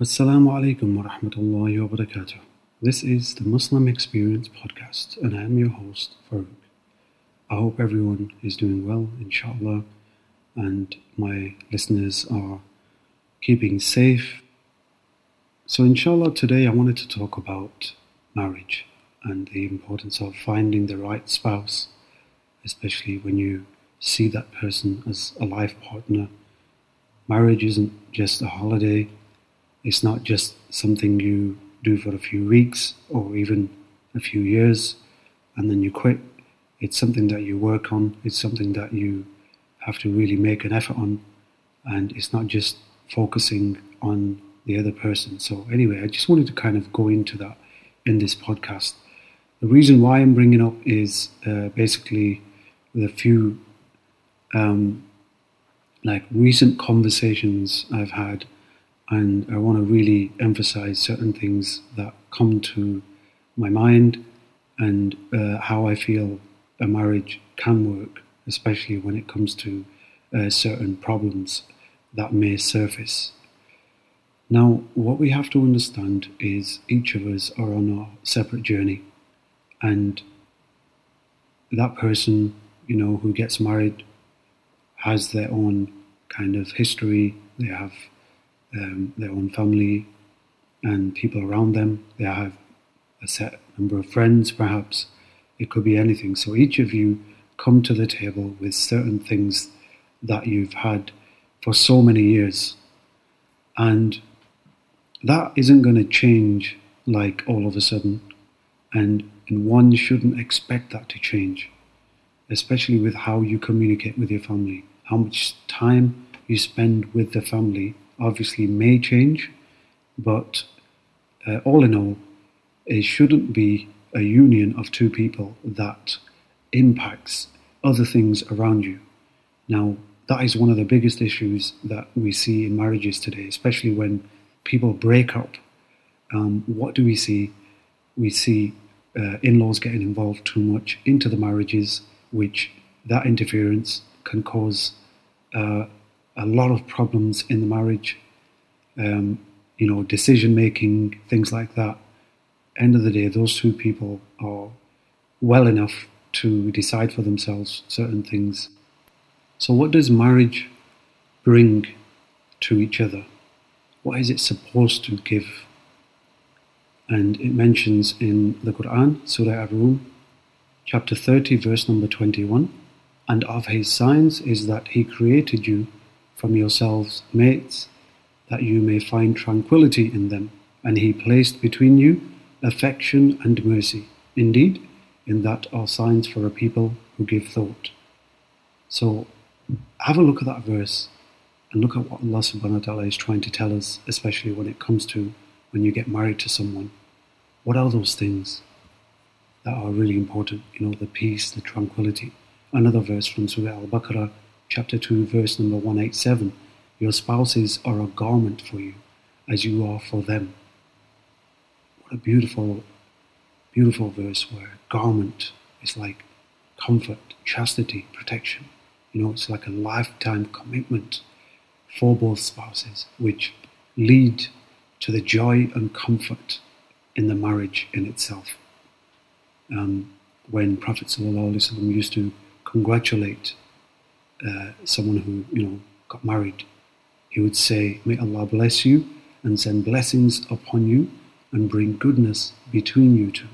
[0.00, 2.38] Assalamu alaikum wa rahmatullahi wa barakatuh.
[2.80, 6.46] This is the Muslim Experience Podcast, and I am your host, Farouk.
[7.50, 9.84] I hope everyone is doing well, inshallah,
[10.56, 12.60] and my listeners are
[13.42, 14.42] keeping safe.
[15.66, 17.92] So, inshallah, today I wanted to talk about
[18.34, 18.86] marriage
[19.22, 21.88] and the importance of finding the right spouse,
[22.64, 23.66] especially when you
[24.00, 26.28] see that person as a life partner.
[27.28, 29.08] Marriage isn't just a holiday
[29.84, 33.68] it's not just something you do for a few weeks or even
[34.14, 34.96] a few years
[35.56, 36.18] and then you quit.
[36.80, 39.26] It's something that you work on, it's something that you
[39.80, 41.20] have to really make an effort on,
[41.84, 42.76] and it's not just
[43.10, 45.38] focusing on the other person.
[45.38, 47.56] So, anyway, I just wanted to kind of go into that
[48.06, 48.94] in this podcast.
[49.60, 52.42] The reason why I'm bringing up is uh, basically
[52.94, 53.60] the few
[54.54, 55.04] um,
[56.04, 58.44] like recent conversations I've had
[59.12, 63.02] and I want to really emphasize certain things that come to
[63.58, 64.24] my mind
[64.78, 66.40] and uh, how I feel
[66.80, 69.84] a marriage can work, especially when it comes to
[70.34, 71.64] uh, certain problems
[72.14, 73.32] that may surface.
[74.48, 79.02] Now, what we have to understand is each of us are on a separate journey,
[79.82, 80.22] and
[81.70, 82.54] that person,
[82.86, 84.04] you know, who gets married
[84.96, 85.92] has their own
[86.30, 87.92] kind of history, they have
[88.76, 90.06] um, their own family
[90.82, 92.04] and people around them.
[92.18, 92.52] They have
[93.22, 95.06] a set number of friends, perhaps.
[95.58, 96.36] It could be anything.
[96.36, 97.22] So each of you
[97.56, 99.68] come to the table with certain things
[100.22, 101.12] that you've had
[101.62, 102.76] for so many years.
[103.76, 104.20] And
[105.22, 108.20] that isn't going to change like all of a sudden.
[108.92, 111.70] And, and one shouldn't expect that to change,
[112.50, 117.40] especially with how you communicate with your family, how much time you spend with the
[117.40, 119.50] family obviously may change,
[120.16, 120.64] but
[121.46, 122.16] uh, all in all,
[122.86, 126.16] it shouldn't be a union of two people that
[126.72, 127.48] impacts
[127.82, 129.00] other things around you.
[129.68, 129.96] Now,
[130.28, 134.28] that is one of the biggest issues that we see in marriages today, especially when
[134.64, 135.50] people break up.
[136.32, 137.52] Um, what do we see?
[138.16, 138.74] We see
[139.16, 142.70] uh, in laws getting involved too much into the marriages, which
[143.06, 144.92] that interference can cause
[145.54, 145.86] uh,
[146.36, 148.18] a lot of problems in the marriage,
[148.98, 149.38] um,
[149.78, 151.98] you know, decision making, things like that.
[152.76, 154.70] End of the day, those two people are
[155.40, 158.70] well enough to decide for themselves certain things.
[159.58, 160.70] So, what does marriage
[161.44, 161.86] bring
[162.60, 163.26] to each other?
[164.02, 165.46] What is it supposed to give?
[167.08, 170.06] And it mentions in the Quran, Surah Ar-Rum,
[170.86, 172.72] chapter 30, verse number 21,
[173.28, 175.86] and of his signs is that he created you
[176.42, 177.88] from yourselves mates,
[178.50, 180.50] that you may find tranquility in them,
[180.82, 182.20] and he placed between you
[182.64, 184.08] affection and mercy.
[184.34, 184.84] Indeed,
[185.24, 187.90] in that are signs for a people who give thought.
[188.88, 189.28] So
[190.00, 191.08] have a look at that verse
[191.70, 194.66] and look at what Allah subhanahu wa ta'ala is trying to tell us, especially when
[194.66, 195.32] it comes to
[195.70, 196.90] when you get married to someone.
[197.62, 198.62] What are those things
[199.64, 200.62] that are really important?
[200.74, 202.32] You know, the peace, the tranquility.
[202.72, 204.30] Another verse from Surah Al Baqarah
[204.72, 206.50] chapter 2, verse number 187
[206.98, 208.94] Your spouses are a garment for you,
[209.46, 210.54] as you are for them.
[212.00, 212.82] What a beautiful,
[213.74, 215.52] beautiful verse where garment
[215.82, 216.24] is like
[216.82, 218.64] comfort, chastity, protection.
[219.12, 221.20] You know, it's like a lifetime commitment
[222.00, 223.52] for both spouses, which
[223.98, 224.46] lead
[225.00, 226.60] to the joy and comfort
[227.14, 228.56] in the marriage in itself.
[229.70, 230.14] Um,
[230.50, 232.32] when Prophet ﷺ used to
[232.64, 233.54] congratulate
[234.46, 236.64] uh, someone who you know got married,
[237.30, 239.06] he would say, "May Allah bless you
[239.42, 241.10] and send blessings upon you
[241.52, 243.48] and bring goodness between you two."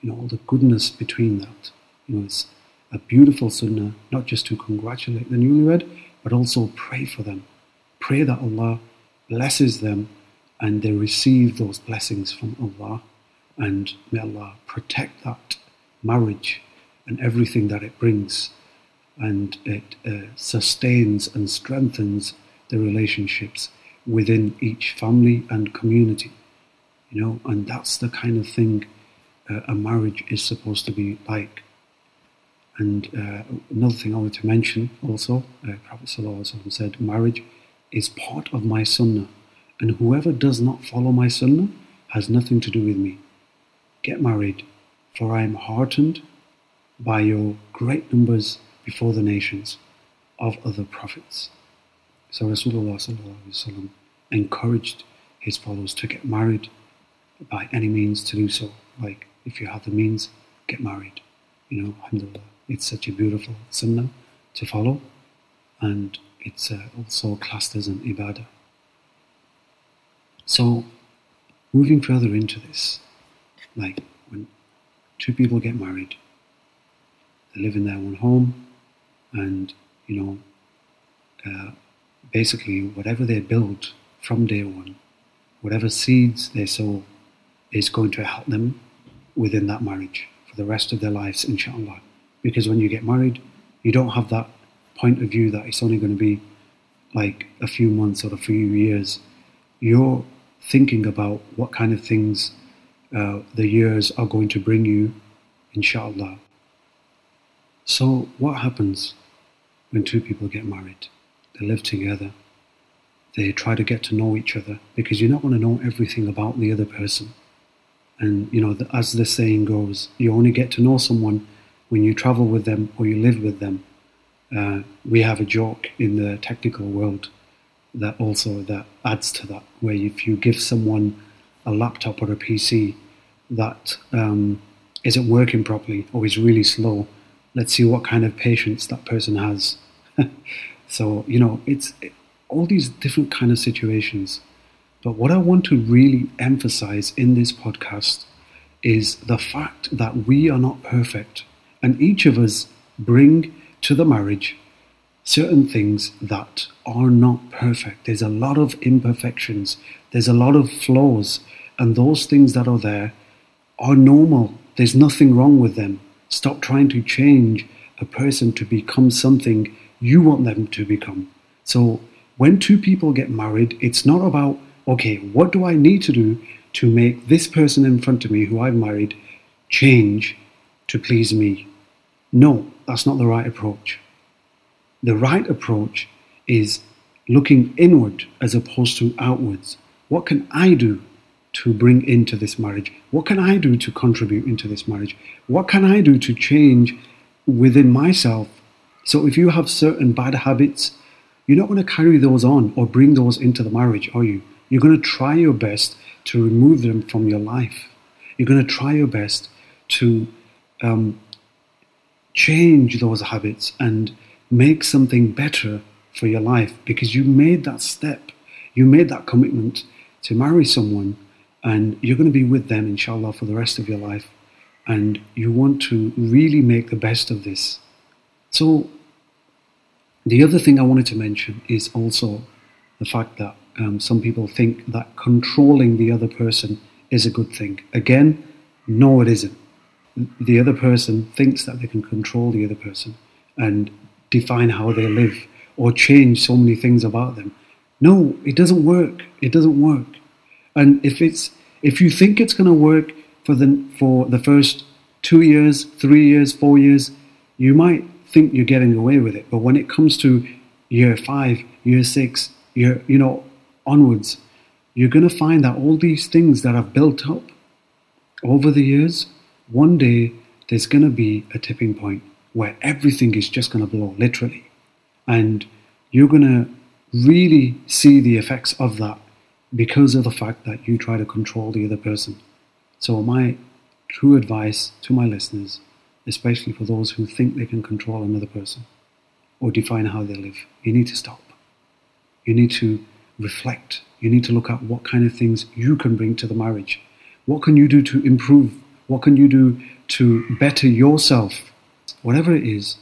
[0.00, 1.70] You know all the goodness between that.
[2.06, 2.46] You know it's
[2.92, 5.88] a beautiful sunnah, not just to congratulate the newlywed,
[6.22, 7.44] but also pray for them.
[8.00, 8.80] Pray that Allah
[9.28, 10.08] blesses them
[10.60, 13.02] and they receive those blessings from Allah.
[13.56, 15.56] And may Allah protect that
[16.02, 16.62] marriage
[17.06, 18.50] and everything that it brings
[19.18, 22.34] and it uh, sustains and strengthens
[22.68, 23.70] the relationships
[24.06, 26.32] within each family and community.
[27.10, 28.86] You know, and that's the kind of thing
[29.50, 31.62] uh, a marriage is supposed to be like.
[32.78, 37.42] And uh, another thing I wanted to mention also, uh, Prophet ﷺ said, marriage
[37.90, 39.28] is part of my sunnah,
[39.78, 41.68] and whoever does not follow my sunnah
[42.08, 43.18] has nothing to do with me.
[44.02, 44.64] Get married,
[45.14, 46.22] for I am heartened
[46.98, 49.78] by your great numbers before the nations
[50.38, 51.50] of other prophets.
[52.30, 53.88] So Rasulullah
[54.30, 55.04] encouraged
[55.38, 56.68] his followers to get married
[57.50, 58.72] by any means to do so.
[59.00, 60.30] Like if you have the means,
[60.66, 61.20] get married.
[61.68, 62.44] You know, alhamdulillah.
[62.68, 64.08] It's such a beautiful sunnah
[64.54, 65.00] to follow
[65.80, 68.46] and it's uh, also classed as an ibadah.
[70.46, 70.84] So,
[71.72, 73.00] moving further into this,
[73.76, 74.46] like when
[75.18, 76.14] two people get married,
[77.54, 78.66] they live in their own home,
[79.32, 79.72] and
[80.06, 80.38] you know,
[81.46, 81.70] uh,
[82.32, 84.96] basically whatever they build from day one,
[85.60, 87.02] whatever seeds they sow,
[87.72, 88.80] is going to help them
[89.34, 92.00] within that marriage for the rest of their lives, inshallah.
[92.42, 93.40] Because when you get married,
[93.82, 94.48] you don't have that
[94.96, 96.40] point of view that it's only going to be
[97.14, 99.20] like a few months or a few years.
[99.80, 100.24] You're
[100.60, 102.52] thinking about what kind of things
[103.16, 105.14] uh, the years are going to bring you,
[105.74, 106.38] inshallah.
[107.84, 109.14] So, what happens
[109.92, 111.06] when two people get married?
[111.58, 112.32] They live together.
[113.36, 116.26] They try to get to know each other because you're not going to know everything
[116.26, 117.32] about the other person.
[118.18, 121.46] And, you know, as the saying goes, you only get to know someone
[121.88, 123.84] when you travel with them or you live with them.
[124.54, 127.30] Uh, we have a joke in the technical world
[127.94, 131.20] that also that adds to that, where if you give someone
[131.64, 132.94] a laptop or a PC
[133.50, 134.60] that um,
[135.04, 137.06] not working properly or is really slow,
[137.54, 139.76] let's see what kind of patience that person has.
[140.88, 142.12] so you know, it's it,
[142.48, 144.40] all these different kind of situations.
[145.02, 148.24] But what I want to really emphasize in this podcast
[148.82, 151.44] is the fact that we are not perfect,
[151.82, 152.68] and each of us
[152.98, 154.56] bring to the marriage
[155.24, 158.06] certain things that are not perfect.
[158.06, 159.76] There's a lot of imperfections,
[160.10, 161.40] there's a lot of flaws,
[161.78, 163.12] and those things that are there
[163.78, 164.54] are normal.
[164.76, 166.00] There's nothing wrong with them.
[166.28, 167.66] Stop trying to change
[167.98, 171.30] a person to become something you want them to become.
[171.64, 172.00] So,
[172.36, 174.58] when two people get married, it's not about,
[174.88, 176.42] okay, what do I need to do
[176.74, 179.14] to make this person in front of me who I've married
[179.68, 180.36] change
[180.88, 181.68] to please me?
[182.32, 184.00] No, that's not the right approach.
[185.02, 186.08] The right approach
[186.48, 186.80] is
[187.28, 189.76] looking inward as opposed to outwards.
[190.08, 191.00] What can I do
[191.52, 192.92] to bring into this marriage?
[193.10, 195.16] What can I do to contribute into this marriage?
[195.46, 196.96] What can I do to change
[197.46, 198.48] within myself?
[199.04, 200.92] So, if you have certain bad habits,
[201.46, 204.42] you're not going to carry those on or bring those into the marriage, are you?
[204.68, 207.88] You're going to try your best to remove them from your life.
[208.38, 209.48] You're going to try your best
[209.88, 210.26] to
[210.82, 211.20] um,
[212.34, 214.16] change those habits and
[214.50, 215.80] make something better
[216.14, 218.30] for your life because you made that step,
[218.74, 219.84] you made that commitment
[220.22, 221.16] to marry someone,
[221.64, 224.28] and you're going to be with them, inshallah, for the rest of your life.
[224.86, 227.78] And you want to really make the best of this.
[228.52, 228.88] So,
[230.24, 232.42] the other thing I wanted to mention is also
[232.98, 237.50] the fact that um, some people think that controlling the other person is a good
[237.50, 237.80] thing.
[237.92, 238.46] Again,
[238.86, 239.56] no, it isn't.
[240.40, 243.14] The other person thinks that they can control the other person,
[243.56, 243.90] and
[244.30, 245.46] define how they live
[245.76, 247.54] or change so many things about them.
[248.00, 249.22] No, it doesn't work.
[249.40, 250.06] It doesn't work.
[250.76, 251.50] And if it's
[251.82, 253.12] if you think it's going to work
[253.44, 254.84] for the for the first
[255.22, 257.10] two years, three years, four years,
[257.56, 259.50] you might think you're getting away with it.
[259.50, 260.46] But when it comes to
[260.88, 263.44] year five, year six, year you know
[263.86, 264.38] onwards,
[264.94, 267.42] you're going to find that all these things that have built up
[268.44, 269.26] over the years,
[269.68, 270.32] one day
[270.68, 274.64] there's going to be a tipping point where everything is just going to blow, literally.
[275.26, 275.64] And
[276.10, 276.70] you're going to
[277.26, 279.18] really see the effects of that
[279.74, 282.38] because of the fact that you try to control the other person.
[282.98, 283.56] So, my
[284.08, 285.80] true advice to my listeners,
[286.26, 288.84] especially for those who think they can control another person
[289.60, 291.40] or define how they live, you need to stop.
[292.44, 293.04] You need to
[293.38, 294.02] reflect.
[294.20, 297.00] You need to look at what kind of things you can bring to the marriage.
[297.46, 298.72] What can you do to improve?
[299.06, 301.72] What can you do to better yourself
[302.22, 302.96] whatever it is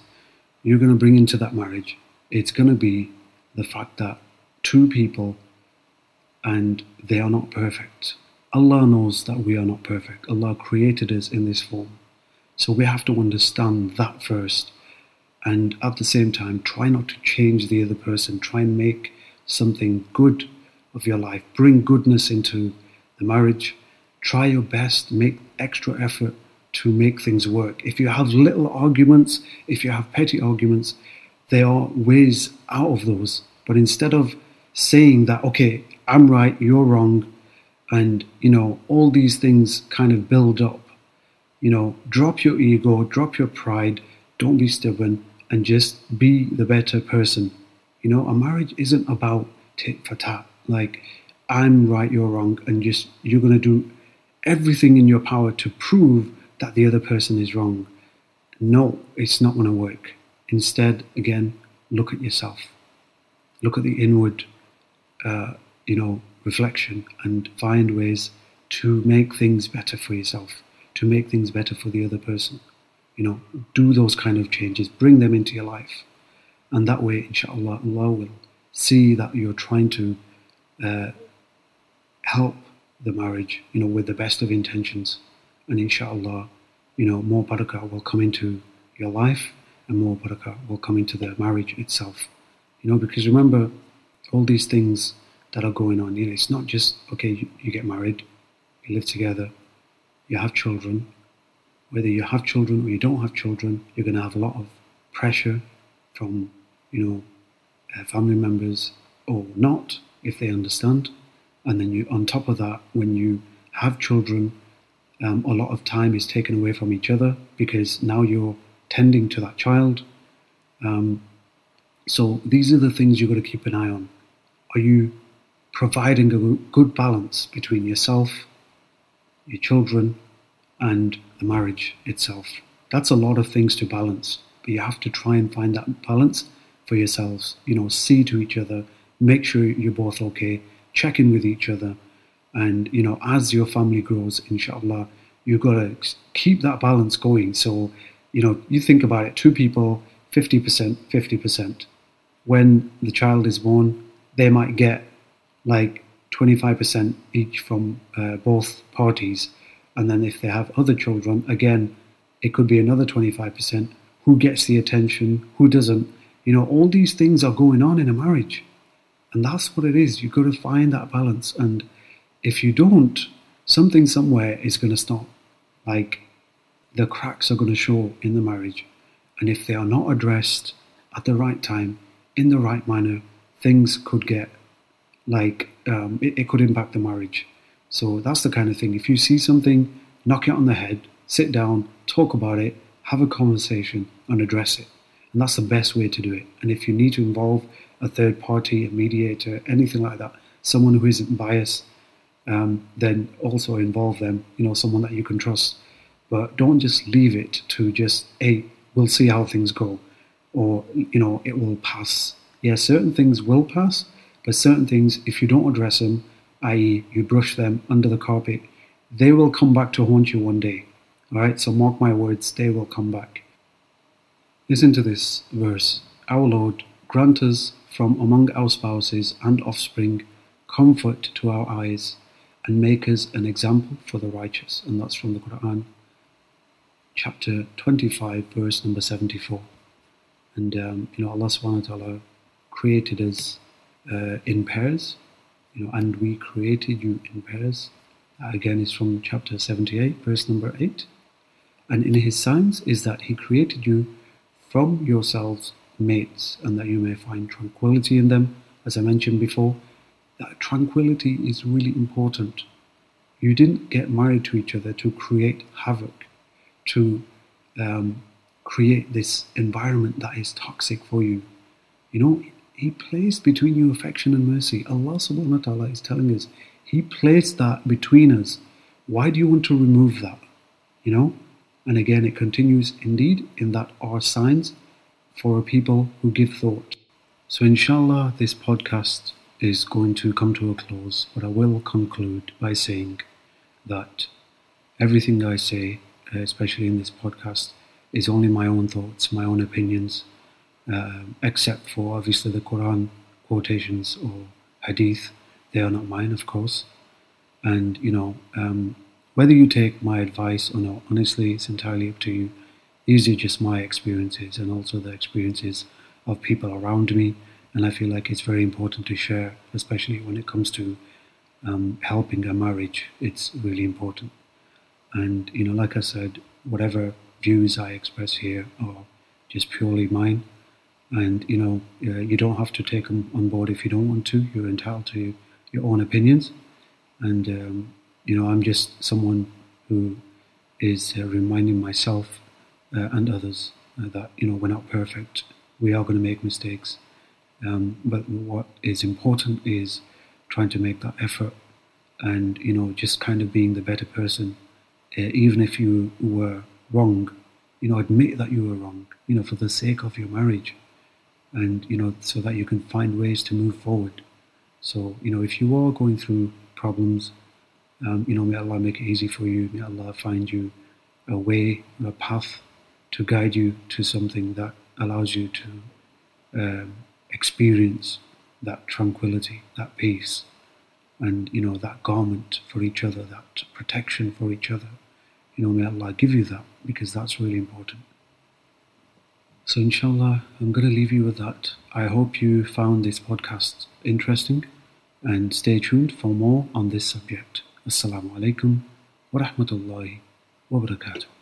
[0.63, 1.97] you're going to bring into that marriage,
[2.31, 3.11] it's going to be
[3.55, 4.19] the fact that
[4.63, 5.37] two people
[6.45, 8.15] and they are not perfect.
[8.53, 10.29] Allah knows that we are not perfect.
[10.29, 11.99] Allah created us in this form.
[12.61, 14.71] So we have to understand that first.
[15.47, 18.39] And at the same time, try not to change the other person.
[18.39, 19.15] Try and make
[19.47, 20.47] something good
[20.95, 21.43] of your life.
[21.57, 22.75] Bring goodness into
[23.19, 23.75] the marriage.
[24.21, 25.11] Try your best.
[25.11, 26.35] Make extra effort
[26.73, 27.83] to make things work.
[27.83, 30.97] If you have little arguments, if you have petty arguments,
[31.49, 33.41] there are ways out of those.
[33.67, 34.35] But instead of
[34.75, 37.33] saying that, okay, I'm right, you're wrong,
[37.91, 40.81] and you know, all these things kind of build up,
[41.61, 44.01] you know, drop your ego, drop your pride,
[44.39, 47.51] don't be stubborn, and just be the better person.
[48.03, 50.47] You know, a marriage isn't about tit for tat.
[50.69, 51.03] Like,
[51.49, 53.91] I'm right, you're wrong, and just you're going to do
[54.45, 57.87] everything in your power to prove that the other person is wrong.
[58.61, 60.15] No, it's not going to work.
[60.49, 61.59] Instead, again,
[61.91, 62.61] look at yourself.
[63.63, 64.45] Look at the inward,
[65.25, 65.55] uh,
[65.87, 68.31] you know, reflection and find ways
[68.71, 70.63] to make things better for yourself,
[71.01, 72.61] to make things better for the other person.
[73.17, 73.41] You know,
[73.75, 76.05] do those kind of changes, bring them into your life.
[76.71, 78.29] And that way, inshallah, Allah will
[78.73, 80.17] see that you're trying to
[80.85, 81.11] uh,
[82.25, 82.55] help
[83.03, 85.19] the marriage, you know, with the best of intentions.
[85.69, 86.51] And inshallah,
[86.99, 88.61] you know, more barakah will come into
[88.99, 89.53] your life
[89.89, 92.29] and more barakah will come into the marriage itself.
[92.83, 93.71] You know, because remember,
[94.33, 95.15] all these things
[95.55, 98.23] that are going on, you know, it's not just, okay, you, you get married,
[98.85, 99.51] you live together,
[100.31, 101.13] you have children.
[101.91, 104.57] Whether you have children or you don't have children, you're going to have a lot
[104.57, 104.67] of
[105.13, 105.61] pressure
[106.15, 106.51] from,
[106.93, 107.23] you know,
[107.99, 108.93] uh, family members
[109.27, 111.11] or not, if they understand.
[111.65, 114.53] And then you, on top of that, when you have children,
[115.23, 118.57] um, a lot of time is taken away from each other because now you're
[118.89, 120.03] tending to that child.
[120.85, 121.23] Um,
[122.07, 124.09] so these are the things you've got to keep an eye on.
[124.77, 125.13] Are you
[125.73, 128.31] providing a good balance between yourself,
[129.51, 130.17] your children,
[130.81, 132.47] and the marriage itself?
[132.91, 136.03] That's a lot of things to balance, but you have to try and find that
[136.07, 136.45] balance
[136.87, 137.57] for yourselves.
[137.67, 138.85] You know, see to each other,
[139.21, 141.97] make sure you're both okay, check in with each other.
[142.55, 145.07] And, you know, as your family grows, inshallah,
[145.45, 145.97] you've got to
[146.35, 147.55] keep that balance going.
[147.55, 147.93] So,
[148.33, 150.03] you know, you think about it two people,
[150.33, 151.87] 50%, 50%.
[152.45, 154.05] When the child is born,
[154.37, 155.05] they might get
[155.65, 159.51] like 25% each from uh, both parties.
[159.97, 161.97] And then if they have other children, again,
[162.43, 163.93] it could be another 25%.
[164.25, 165.49] Who gets the attention?
[165.59, 166.13] Who doesn't?
[166.45, 168.65] You know, all these things are going on in a marriage.
[169.33, 170.23] And that's what it is.
[170.23, 171.55] You've got to find that balance.
[171.55, 171.89] And
[172.43, 173.19] if you don't,
[173.65, 175.27] something somewhere is going to stop.
[175.87, 176.21] Like
[176.95, 178.87] the cracks are going to show in the marriage.
[179.41, 180.75] And if they are not addressed
[181.17, 181.99] at the right time,
[182.37, 183.23] in the right manner,
[183.63, 184.49] things could get
[185.31, 187.47] like um, it, it could impact the marriage.
[187.89, 188.95] So that's the kind of thing.
[188.95, 189.81] If you see something,
[190.25, 194.79] knock it on the head, sit down, talk about it, have a conversation, and address
[194.79, 194.89] it.
[195.33, 196.47] And that's the best way to do it.
[196.61, 197.65] And if you need to involve
[198.01, 200.33] a third party, a mediator, anything like that,
[200.63, 201.85] someone who isn't biased,
[202.47, 205.77] um, then also involve them, you know, someone that you can trust.
[206.31, 209.99] But don't just leave it to just, hey, we'll see how things go,
[210.53, 212.35] or, you know, it will pass.
[212.63, 214.05] Yeah, certain things will pass,
[214.45, 216.25] but certain things, if you don't address them,
[216.63, 218.61] i.e., you brush them under the carpet,
[219.11, 220.87] they will come back to haunt you one day.
[221.33, 223.43] All right, so mark my words, they will come back.
[224.69, 230.27] Listen to this verse Our Lord, grant us from among our spouses and offspring
[230.69, 232.17] comfort to our eyes
[232.67, 234.83] and make us an example for the righteous.
[234.87, 235.85] And that's from the Quran,
[237.15, 239.61] chapter 25, verse number 74.
[240.55, 242.21] And, um, you know, Allah subhanahu wa ta'ala
[242.71, 243.59] created us
[244.11, 245.17] uh, in pairs,
[245.75, 247.91] you know, and we created you in pairs.
[248.43, 251.07] Uh, again, it's from chapter 78, verse number 8.
[251.89, 254.07] And in his signs is that he created you
[254.71, 258.57] from yourselves mates, and that you may find tranquility in them.
[258.87, 259.77] As I mentioned before,
[260.39, 262.63] that tranquility is really important.
[263.41, 266.25] You didn't get married to each other to create havoc,
[266.87, 267.23] to
[267.79, 268.23] um,
[268.65, 271.43] create this environment that is toxic for you.
[272.13, 272.43] You know,
[272.81, 274.87] He placed between you affection and mercy.
[274.87, 276.49] Allah subhanahu wa ta'ala is telling us,
[276.83, 278.59] He placed that between us.
[279.07, 280.39] Why do you want to remove that?
[281.05, 281.35] You know?
[281.85, 284.73] And again, it continues, indeed, in that are signs
[285.37, 286.97] for a people who give thought.
[287.49, 292.53] So, inshallah, this podcast is going to come to a close, but I will conclude
[292.63, 293.21] by saying
[293.85, 294.27] that
[294.99, 296.01] everything I say,
[296.35, 297.73] especially in this podcast,
[298.15, 300.25] is only my own thoughts, my own opinions,
[300.93, 303.09] uh, except for obviously the Quran
[303.47, 304.47] quotations or
[304.83, 305.31] hadith.
[305.73, 306.85] They are not mine, of course.
[307.63, 308.97] And, you know, um,
[309.35, 312.51] whether you take my advice or not, honestly, it's entirely up to you.
[313.07, 315.85] These are just my experiences and also the experiences
[316.27, 317.35] of people around me.
[317.75, 320.97] And I feel like it's very important to share, especially when it comes to
[321.67, 323.07] um, helping a marriage.
[323.21, 324.33] It's really important.
[325.13, 329.05] And, you know, like I said, whatever views I express here are
[329.49, 330.45] just purely mine.
[331.13, 334.09] And, you know, uh, you don't have to take them on board if you don't
[334.09, 334.47] want to.
[334.55, 335.35] You're entitled to
[335.73, 336.53] your own opinions.
[337.21, 339.51] And, um, you know, I'm just someone
[339.89, 340.17] who
[340.81, 342.41] is uh, reminding myself
[342.97, 345.45] uh, and others uh, that you know we're not perfect.
[345.81, 346.99] We are going to make mistakes,
[347.67, 350.01] um, but what is important is
[350.49, 351.55] trying to make that effort
[352.21, 354.57] and, you know, just kind of being the better person,
[355.17, 357.31] uh, even if you were wrong,
[357.81, 360.75] you know, admit that you were wrong, you know, for the sake of your marriage
[361.53, 364.23] and, you know, so that you can find ways to move forward.
[364.81, 367.33] So, you know, if you are going through problems,
[368.07, 369.69] um, you know, may Allah make it easy for you.
[369.73, 370.73] May Allah find you
[371.29, 372.61] a way, a path
[373.13, 375.69] to guide you to something that allows you to
[376.55, 376.97] um,
[377.31, 378.19] experience
[378.63, 380.45] that tranquility, that peace,
[381.19, 384.89] and you know that garment for each other, that protection for each other.
[385.57, 388.03] You know, may Allah give you that because that's really important.
[389.71, 391.75] So, inshallah, I'm going to leave you with that.
[391.95, 394.65] I hope you found this podcast interesting
[395.23, 397.63] and stay tuned for more on this subject.
[397.87, 398.81] Assalamu alaikum
[399.31, 400.19] wa rahmatullahi
[400.71, 401.40] wa barakatuh.